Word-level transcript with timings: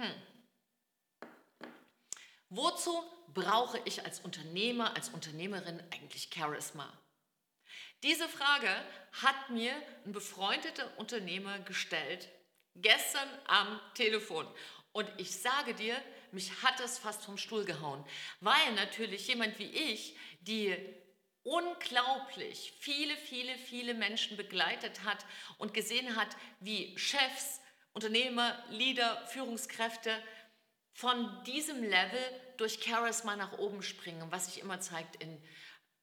Hm. 0.00 0.14
Wozu 2.48 3.04
brauche 3.34 3.78
ich 3.84 4.02
als 4.02 4.20
Unternehmer, 4.20 4.96
als 4.96 5.10
Unternehmerin 5.10 5.78
eigentlich 5.92 6.30
Charisma? 6.34 6.90
Diese 8.02 8.26
Frage 8.26 8.70
hat 9.12 9.50
mir 9.50 9.74
ein 10.06 10.12
befreundeter 10.12 10.90
Unternehmer 10.98 11.58
gestellt, 11.60 12.30
gestern 12.76 13.28
am 13.46 13.78
Telefon. 13.92 14.48
Und 14.92 15.06
ich 15.18 15.36
sage 15.36 15.74
dir, 15.74 16.02
mich 16.32 16.62
hat 16.62 16.80
es 16.80 16.98
fast 16.98 17.22
vom 17.22 17.36
Stuhl 17.36 17.66
gehauen, 17.66 18.02
weil 18.40 18.72
natürlich 18.76 19.28
jemand 19.28 19.58
wie 19.58 19.70
ich, 19.70 20.16
die 20.40 20.74
unglaublich 21.42 22.72
viele, 22.80 23.16
viele, 23.18 23.54
viele 23.58 23.92
Menschen 23.92 24.38
begleitet 24.38 25.04
hat 25.04 25.26
und 25.58 25.74
gesehen 25.74 26.16
hat, 26.16 26.34
wie 26.60 26.96
Chefs, 26.96 27.60
Unternehmer, 27.92 28.62
Leader, 28.70 29.26
Führungskräfte 29.26 30.10
von 30.92 31.42
diesem 31.44 31.82
Level 31.82 32.20
durch 32.56 32.82
Charisma 32.82 33.36
nach 33.36 33.58
oben 33.58 33.82
springen, 33.82 34.30
was 34.30 34.46
sich 34.46 34.60
immer 34.60 34.80
zeigt 34.80 35.16
in 35.22 35.42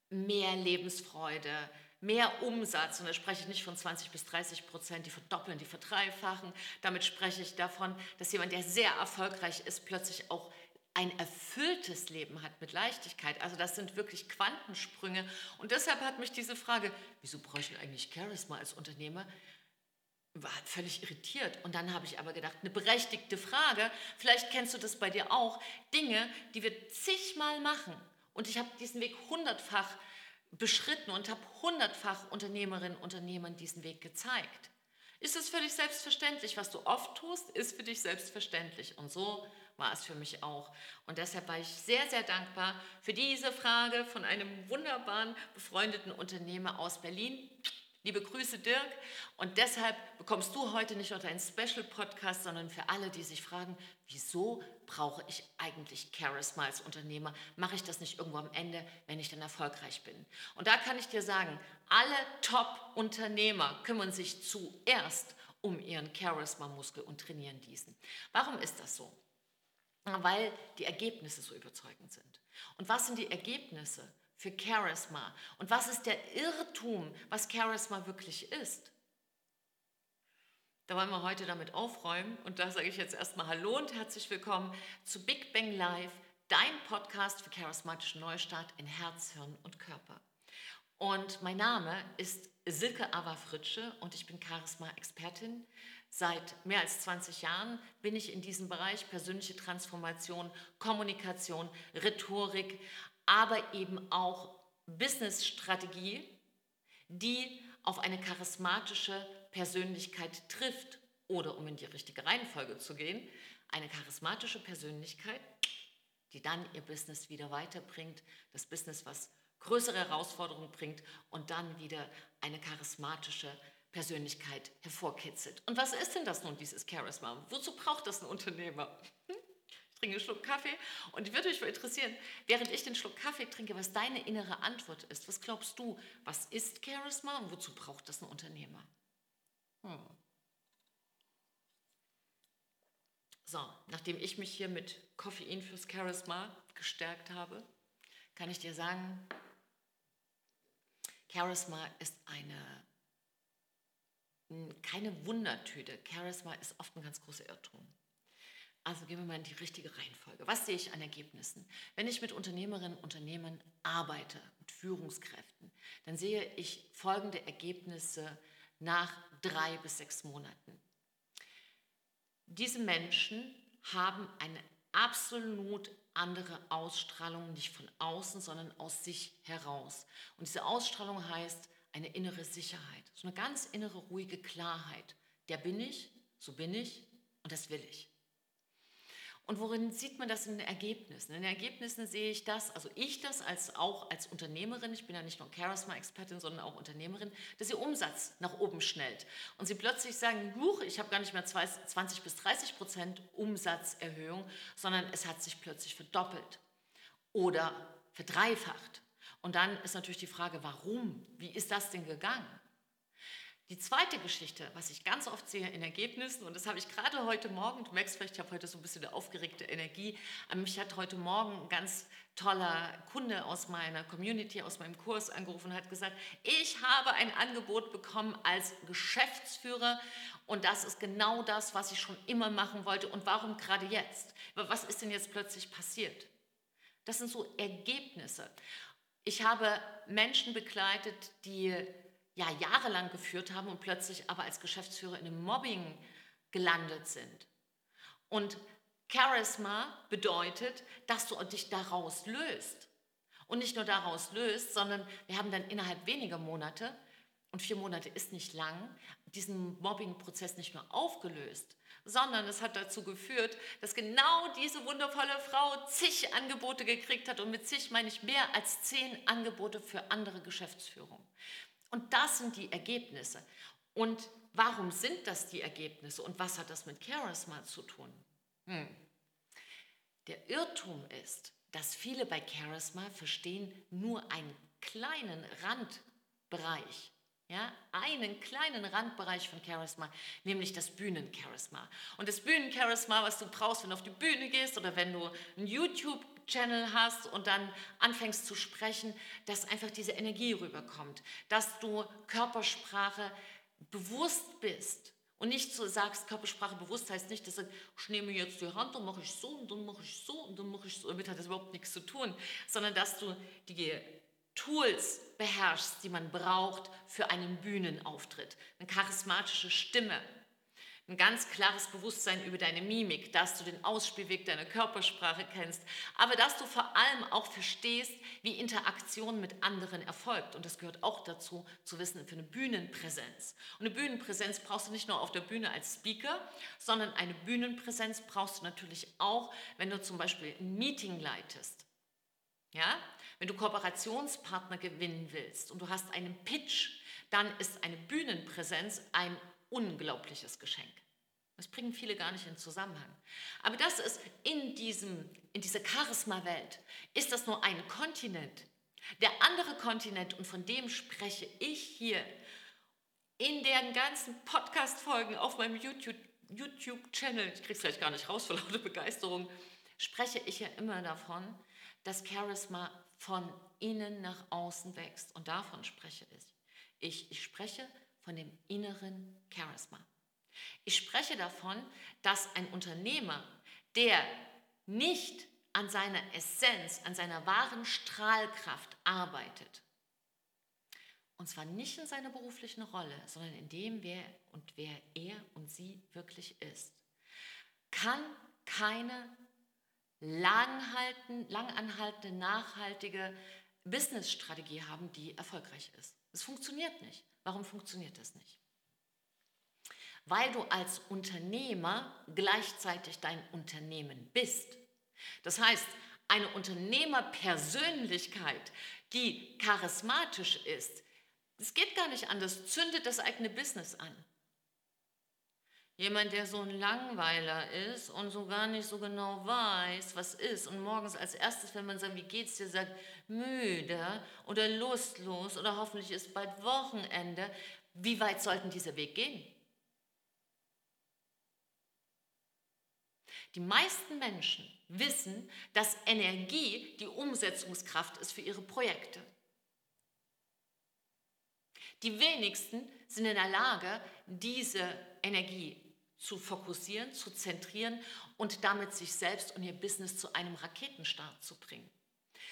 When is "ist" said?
9.66-9.86, 35.20-35.36, 37.52-37.76, 68.60-68.80, 75.88-76.06, 78.52-78.92, 92.16-92.50, 125.94-126.16, 135.06-135.28, 136.48-136.86, 152.00-152.16, 156.56-156.80, 209.84-209.94, 211.52-211.72, 230.86-231.02, 234.86-235.02, 258.10-258.34, 281.24-281.54, 347.60-347.82, 354.00-354.20, 357.16-357.32, 396.62-396.92, 405.98-406.14, 420.66-421.06, 427.72-428.12, 430.36-430.68, 436.12-436.36, 448.18-448.34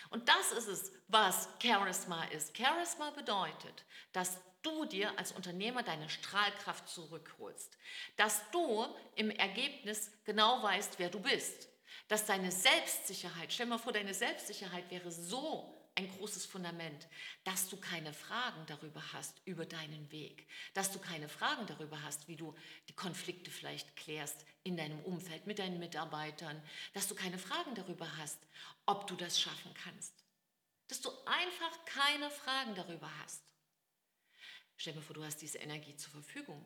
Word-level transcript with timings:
Und 0.09 0.29
das 0.29 0.51
ist 0.51 0.67
es, 0.67 0.91
was 1.07 1.49
Charisma 1.61 2.23
ist. 2.25 2.55
Charisma 2.55 3.09
bedeutet, 3.11 3.85
dass 4.13 4.37
du 4.61 4.85
dir 4.85 5.17
als 5.17 5.31
Unternehmer 5.31 5.83
deine 5.83 6.09
Strahlkraft 6.09 6.87
zurückholst, 6.89 7.77
dass 8.17 8.41
du 8.51 8.85
im 9.15 9.29
Ergebnis 9.29 10.11
genau 10.23 10.61
weißt, 10.63 10.99
wer 10.99 11.09
du 11.09 11.19
bist, 11.19 11.69
dass 12.07 12.25
deine 12.25 12.51
Selbstsicherheit, 12.51 13.51
stell 13.51 13.65
mal 13.65 13.77
vor, 13.77 13.93
deine 13.93 14.13
Selbstsicherheit 14.13 14.89
wäre 14.91 15.11
so 15.11 15.75
ein 15.95 16.09
großes 16.17 16.45
Fundament, 16.45 17.07
dass 17.45 17.69
du 17.69 17.77
keine 17.77 18.13
Fragen 18.13 18.65
darüber 18.67 19.01
hast, 19.13 19.41
über 19.45 19.65
deinen 19.65 20.11
Weg, 20.11 20.45
dass 20.73 20.91
du 20.91 20.99
keine 20.99 21.29
Fragen 21.29 21.65
darüber 21.67 22.01
hast, 22.03 22.27
wie 22.27 22.35
du 22.35 22.53
die 22.89 22.95
Konflikte 22.95 23.49
vielleicht 23.49 23.95
klärst 23.95 24.45
in 24.63 24.75
deinem 24.75 24.99
Umfeld 25.01 25.47
mit 25.47 25.59
deinen 25.59 25.79
Mitarbeitern, 25.79 26.61
dass 26.93 27.07
du 27.07 27.15
keine 27.15 27.39
Fragen 27.39 27.75
darüber 27.75 28.17
hast, 28.17 28.39
ob 28.85 29.07
du 29.07 29.15
das 29.15 29.39
schaffen 29.39 29.73
kannst, 29.83 30.13
dass 30.89 30.99
du 30.99 31.09
einfach 31.25 31.85
keine 31.85 32.29
Fragen 32.29 32.75
darüber 32.75 33.09
hast. 33.23 33.43
Stell 34.75 34.93
dir 34.93 35.01
vor, 35.01 35.15
du 35.15 35.23
hast 35.23 35.41
diese 35.41 35.59
Energie 35.59 35.95
zur 35.95 36.11
Verfügung. 36.11 36.65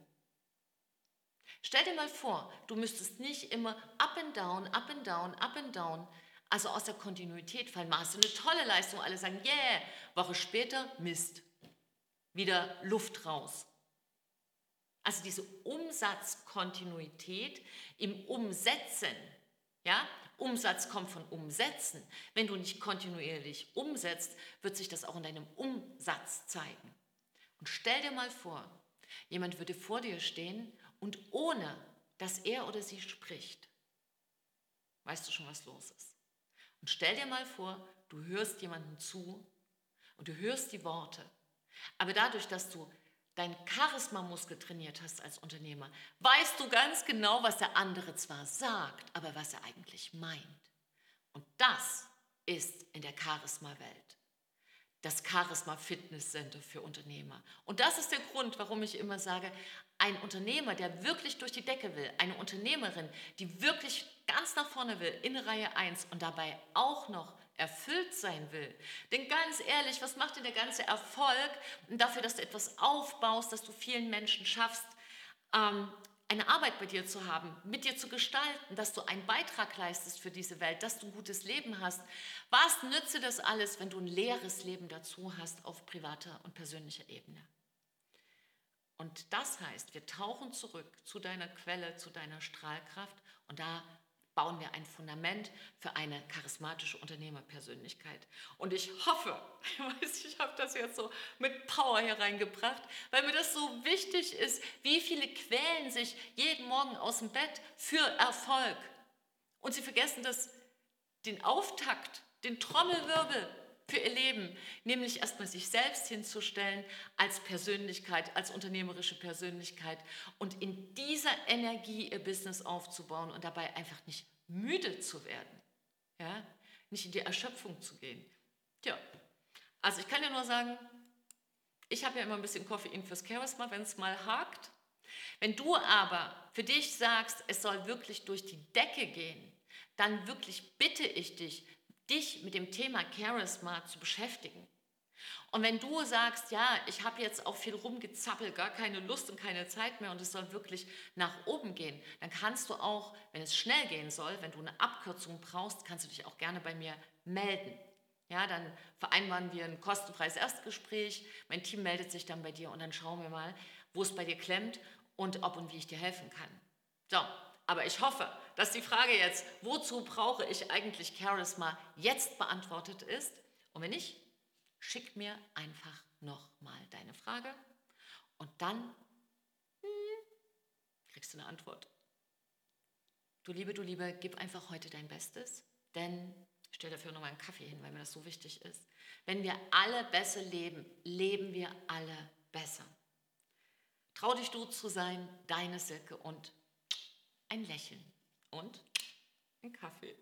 Stell 1.61 1.83
dir 1.83 1.93
mal 1.93 2.09
vor, 2.09 2.51
du 2.65 2.75
müsstest 2.75 3.19
nicht 3.19 3.51
immer 3.51 3.75
up 3.99 4.17
and 4.17 4.35
down, 4.35 4.67
up 4.69 4.89
and 4.89 5.05
down, 5.05 5.35
up 5.35 5.55
and 5.55 5.75
down 5.75 6.07
also 6.49 6.69
aus 6.69 6.85
der 6.85 6.95
Kontinuität 6.95 7.69
fallen. 7.69 7.89
Machst 7.89 8.15
du 8.15 8.19
eine 8.19 8.33
tolle 8.33 8.65
Leistung, 8.65 8.99
alle 8.99 9.17
sagen, 9.17 9.39
yeah, 9.45 9.81
Woche 10.15 10.35
später, 10.35 10.91
Mist. 10.99 11.43
Wieder 12.33 12.75
Luft 12.83 13.25
raus. 13.25 13.65
Also 15.03 15.23
diese 15.23 15.43
Umsatzkontinuität 15.63 17.63
im 17.97 18.25
Umsetzen, 18.25 19.15
ja, 19.83 20.07
Umsatz 20.37 20.89
kommt 20.89 21.09
von 21.09 21.25
Umsetzen. 21.29 22.05
Wenn 22.33 22.47
du 22.47 22.55
nicht 22.55 22.79
kontinuierlich 22.79 23.75
umsetzt, 23.75 24.35
wird 24.61 24.77
sich 24.77 24.87
das 24.87 25.03
auch 25.03 25.15
in 25.15 25.23
deinem 25.23 25.47
Umsatz 25.55 26.47
zeigen. 26.47 26.95
Und 27.59 27.67
stell 27.67 28.01
dir 28.01 28.11
mal 28.11 28.29
vor, 28.29 28.63
jemand 29.27 29.59
würde 29.59 29.73
vor 29.73 30.01
dir 30.01 30.19
stehen 30.19 30.71
und 30.99 31.19
ohne, 31.31 31.75
dass 32.17 32.39
er 32.39 32.67
oder 32.67 32.81
sie 32.81 33.01
spricht, 33.01 33.69
weißt 35.03 35.27
du 35.27 35.31
schon, 35.31 35.47
was 35.47 35.65
los 35.65 35.91
ist. 35.91 36.08
Und 36.81 36.89
stell 36.89 37.15
dir 37.15 37.25
mal 37.25 37.45
vor, 37.45 37.87
du 38.09 38.23
hörst 38.25 38.61
jemandem 38.61 38.97
zu 38.99 39.45
und 40.17 40.27
du 40.27 40.35
hörst 40.37 40.71
die 40.71 40.83
Worte. 40.83 41.23
Aber 41.97 42.13
dadurch, 42.13 42.47
dass 42.47 42.69
du 42.69 42.91
dein 43.35 43.55
Charisma-Muskel 43.65 44.59
trainiert 44.59 45.01
hast 45.01 45.21
als 45.21 45.37
Unternehmer, 45.37 45.91
weißt 46.19 46.59
du 46.59 46.67
ganz 46.69 47.05
genau, 47.05 47.41
was 47.43 47.57
der 47.57 47.75
andere 47.77 48.15
zwar 48.15 48.45
sagt, 48.45 49.15
aber 49.15 49.33
was 49.35 49.53
er 49.53 49.63
eigentlich 49.63 50.13
meint. 50.13 50.43
Und 51.31 51.45
das 51.57 52.07
ist 52.45 52.83
in 52.93 53.01
der 53.01 53.13
Charisma-Welt. 53.17 54.17
das 55.01 55.23
Charisma 55.25 55.77
Fitness 55.77 56.31
Center 56.31 56.59
für 56.59 56.81
Unternehmer. 56.81 57.41
Und 57.65 57.79
das 57.79 57.97
ist 57.97 58.11
der 58.11 58.19
Grund, 58.31 58.59
warum 58.59 58.83
ich 58.83 58.97
immer 58.97 59.17
sage, 59.17 59.51
ein 59.97 60.17
Unternehmer, 60.17 60.75
der 60.75 61.03
wirklich 61.03 61.37
durch 61.37 61.51
die 61.51 61.63
Decke 61.63 61.95
will, 61.95 62.11
eine 62.17 62.35
Unternehmerin, 62.35 63.09
die 63.39 63.61
wirklich 63.61 64.05
nach 64.59 64.69
vorne 64.69 64.99
will, 64.99 65.13
in 65.23 65.37
Reihe 65.37 65.75
1 65.75 66.07
und 66.11 66.21
dabei 66.21 66.57
auch 66.73 67.09
noch 67.09 67.33
erfüllt 67.57 68.13
sein 68.13 68.51
will. 68.51 68.73
Denn 69.11 69.27
ganz 69.27 69.61
ehrlich, 69.65 70.01
was 70.01 70.15
macht 70.15 70.35
denn 70.35 70.43
der 70.43 70.53
ganze 70.53 70.87
Erfolg 70.87 71.51
dafür, 71.89 72.21
dass 72.21 72.35
du 72.35 72.41
etwas 72.41 72.77
aufbaust, 72.77 73.51
dass 73.51 73.63
du 73.63 73.71
vielen 73.71 74.09
Menschen 74.09 74.45
schaffst, 74.45 74.85
ähm, 75.53 75.91
eine 76.29 76.47
Arbeit 76.47 76.77
bei 76.79 76.85
dir 76.85 77.05
zu 77.07 77.25
haben, 77.25 77.55
mit 77.63 77.85
dir 77.85 77.97
zu 77.97 78.07
gestalten, 78.07 78.75
dass 78.75 78.93
du 78.93 79.01
einen 79.01 79.25
Beitrag 79.25 79.75
leistest 79.77 80.19
für 80.19 80.29
diese 80.29 80.59
Welt, 80.59 80.83
dass 80.83 80.99
du 80.99 81.07
ein 81.07 81.13
gutes 81.13 81.43
Leben 81.43 81.79
hast. 81.79 82.01
Was 82.51 82.83
nütze 82.83 83.19
das 83.19 83.39
alles, 83.39 83.79
wenn 83.79 83.89
du 83.89 83.99
ein 83.99 84.07
leeres 84.07 84.63
Leben 84.63 84.87
dazu 84.89 85.35
hast 85.37 85.65
auf 85.65 85.85
privater 85.87 86.39
und 86.43 86.53
persönlicher 86.53 87.07
Ebene? 87.09 87.41
Und 88.97 89.33
das 89.33 89.59
heißt, 89.61 89.93
wir 89.93 90.05
tauchen 90.05 90.53
zurück 90.53 90.91
zu 91.05 91.19
deiner 91.19 91.47
Quelle, 91.47 91.95
zu 91.95 92.09
deiner 92.09 92.41
Strahlkraft 92.41 93.15
und 93.47 93.57
da 93.57 93.83
bauen 94.39 94.57
wir 94.61 94.73
ein 94.73 94.85
Fundament 94.85 95.51
für 95.79 95.97
eine 95.97 96.25
charismatische 96.29 96.97
Unternehmerpersönlichkeit. 96.99 98.25
Und 98.57 98.71
ich 98.71 98.89
hoffe, 99.05 99.37
ich 99.63 99.79
weiß, 99.79 100.23
ich 100.23 100.39
habe 100.39 100.53
das 100.55 100.75
jetzt 100.75 100.95
so 100.95 101.11
mit 101.39 101.67
Power 101.67 101.99
hier 101.99 102.17
reingebracht, 102.17 102.81
weil 103.11 103.23
mir 103.23 103.33
das 103.33 103.53
so 103.53 103.59
wichtig 103.83 104.31
ist, 104.39 104.63
wie 104.81 105.01
viele 105.01 105.27
quälen 105.27 105.91
sich 105.91 106.15
jeden 106.37 106.69
Morgen 106.69 106.95
aus 106.95 107.19
dem 107.19 107.27
Bett 107.27 107.61
für 107.75 107.99
Erfolg. 108.17 108.77
Und 109.59 109.73
sie 109.73 109.81
vergessen 109.81 110.23
das, 110.23 110.49
den 111.25 111.43
Auftakt, 111.43 112.21
den 112.45 112.61
Trommelwirbel 112.61 113.58
für 113.89 113.97
ihr 113.97 114.13
Leben, 114.13 114.55
nämlich 114.83 115.19
erstmal 115.19 115.47
sich 115.47 115.69
selbst 115.69 116.07
hinzustellen 116.07 116.85
als 117.17 117.39
Persönlichkeit, 117.39 118.35
als 118.35 118.51
unternehmerische 118.51 119.17
Persönlichkeit 119.19 119.99
und 120.37 120.61
in 120.61 120.93
dieser 120.95 121.31
Energie 121.47 122.11
ihr 122.11 122.23
Business 122.23 122.61
aufzubauen 122.61 123.31
und 123.31 123.43
dabei 123.43 123.75
einfach 123.75 124.05
nicht 124.05 124.25
müde 124.47 124.99
zu 124.99 125.23
werden, 125.25 125.61
ja, 126.19 126.45
nicht 126.89 127.05
in 127.05 127.11
die 127.11 127.19
Erschöpfung 127.19 127.81
zu 127.81 127.97
gehen. 127.97 128.23
Tja, 128.81 128.97
also 129.81 129.99
ich 129.99 130.07
kann 130.07 130.23
ja 130.23 130.29
nur 130.29 130.43
sagen, 130.43 130.77
ich 131.87 132.05
habe 132.05 132.19
ja 132.19 132.25
immer 132.25 132.35
ein 132.35 132.41
bisschen 132.41 132.67
Koffein 132.67 133.03
fürs 133.03 133.25
Charisma, 133.27 133.69
wenn 133.71 133.81
es 133.81 133.97
mal 133.97 134.25
hakt. 134.25 134.69
Wenn 135.39 135.55
du 135.55 135.75
aber 135.75 136.35
für 136.53 136.63
dich 136.63 136.95
sagst, 136.95 137.43
es 137.47 137.61
soll 137.61 137.87
wirklich 137.87 138.25
durch 138.25 138.45
die 138.45 138.63
Decke 138.73 139.07
gehen, 139.07 139.51
dann 139.95 140.27
wirklich 140.27 140.77
bitte 140.77 141.03
ich 141.03 141.35
dich, 141.35 141.65
dich 142.09 142.43
mit 142.43 142.53
dem 142.53 142.71
Thema 142.71 143.03
Charisma 143.15 143.85
zu 143.85 143.99
beschäftigen. 143.99 144.67
Und 145.51 145.63
wenn 145.63 145.79
du 145.79 146.03
sagst, 146.03 146.51
ja, 146.51 146.67
ich 146.85 147.03
habe 147.03 147.21
jetzt 147.21 147.45
auch 147.45 147.55
viel 147.55 147.73
rumgezappelt, 147.73 148.55
gar 148.55 148.69
keine 148.69 148.99
Lust 148.99 149.29
und 149.29 149.39
keine 149.39 149.67
Zeit 149.67 149.99
mehr 149.99 150.11
und 150.11 150.21
es 150.21 150.31
soll 150.31 150.51
wirklich 150.51 150.87
nach 151.15 151.33
oben 151.47 151.73
gehen, 151.73 151.99
dann 152.19 152.29
kannst 152.29 152.69
du 152.69 152.75
auch, 152.75 153.15
wenn 153.31 153.41
es 153.41 153.57
schnell 153.57 153.87
gehen 153.87 154.11
soll, 154.11 154.37
wenn 154.41 154.51
du 154.51 154.59
eine 154.59 154.79
Abkürzung 154.79 155.41
brauchst, 155.41 155.85
kannst 155.85 156.05
du 156.05 156.09
dich 156.09 156.25
auch 156.25 156.37
gerne 156.37 156.59
bei 156.59 156.75
mir 156.75 156.93
melden. 157.25 157.77
Ja, 158.29 158.45
dann 158.45 158.71
vereinbaren 158.99 159.51
wir 159.51 159.65
ein 159.65 159.81
kostenfreies 159.81 160.35
Erstgespräch. 160.35 161.25
Mein 161.47 161.63
Team 161.63 161.81
meldet 161.81 162.11
sich 162.11 162.27
dann 162.27 162.43
bei 162.43 162.51
dir 162.51 162.69
und 162.69 162.79
dann 162.79 162.93
schauen 162.93 163.23
wir 163.23 163.29
mal, 163.29 163.55
wo 163.93 164.03
es 164.03 164.13
bei 164.13 164.23
dir 164.23 164.37
klemmt 164.37 164.79
und 165.15 165.41
ob 165.41 165.57
und 165.57 165.73
wie 165.73 165.77
ich 165.77 165.87
dir 165.87 165.97
helfen 165.97 166.29
kann. 166.29 166.61
So, 167.07 167.17
aber 167.65 167.85
ich 167.87 167.99
hoffe, 168.01 168.31
dass 168.59 168.71
die 168.71 168.81
Frage 168.81 169.17
jetzt, 169.17 169.45
wozu 169.61 170.03
brauche 170.03 170.43
ich 170.43 170.69
eigentlich 170.69 171.17
Charisma, 171.17 171.79
jetzt 171.95 172.37
beantwortet 172.37 173.03
ist. 173.03 173.33
Und 173.71 173.81
wenn 173.81 173.91
nicht, 173.91 174.21
schick 174.79 175.15
mir 175.15 175.33
einfach 175.53 176.03
nochmal 176.19 176.85
deine 176.89 177.13
Frage 177.13 177.55
und 178.37 178.49
dann 178.57 178.83
hm, 179.79 179.89
kriegst 181.07 181.33
du 181.33 181.37
eine 181.37 181.47
Antwort. 181.47 181.87
Du 183.45 183.53
Liebe, 183.53 183.73
du 183.73 183.81
Liebe, 183.81 184.13
gib 184.19 184.35
einfach 184.35 184.69
heute 184.69 184.89
dein 184.89 185.07
Bestes, 185.07 185.63
denn 185.95 186.35
ich 186.69 186.75
stelle 186.75 186.97
dafür 186.97 187.13
nochmal 187.13 187.29
einen 187.29 187.37
Kaffee 187.37 187.65
hin, 187.65 187.81
weil 187.81 187.93
mir 187.93 187.99
das 187.99 188.11
so 188.11 188.25
wichtig 188.25 188.65
ist. 188.65 188.89
Wenn 189.25 189.41
wir 189.41 189.57
alle 189.71 190.03
besser 190.11 190.41
leben, 190.41 190.85
leben 191.05 191.53
wir 191.53 191.73
alle 191.87 192.29
besser. 192.51 192.83
Trau 194.15 194.33
dich 194.33 194.49
du 194.49 194.65
zu 194.65 194.89
sein, 194.89 195.29
deine 195.47 195.79
Silke 195.79 196.17
und 196.17 196.51
ein 197.47 197.63
Lächeln 197.63 198.03
und 198.51 198.83
ein 199.63 199.73
Kaffee. 199.73 200.15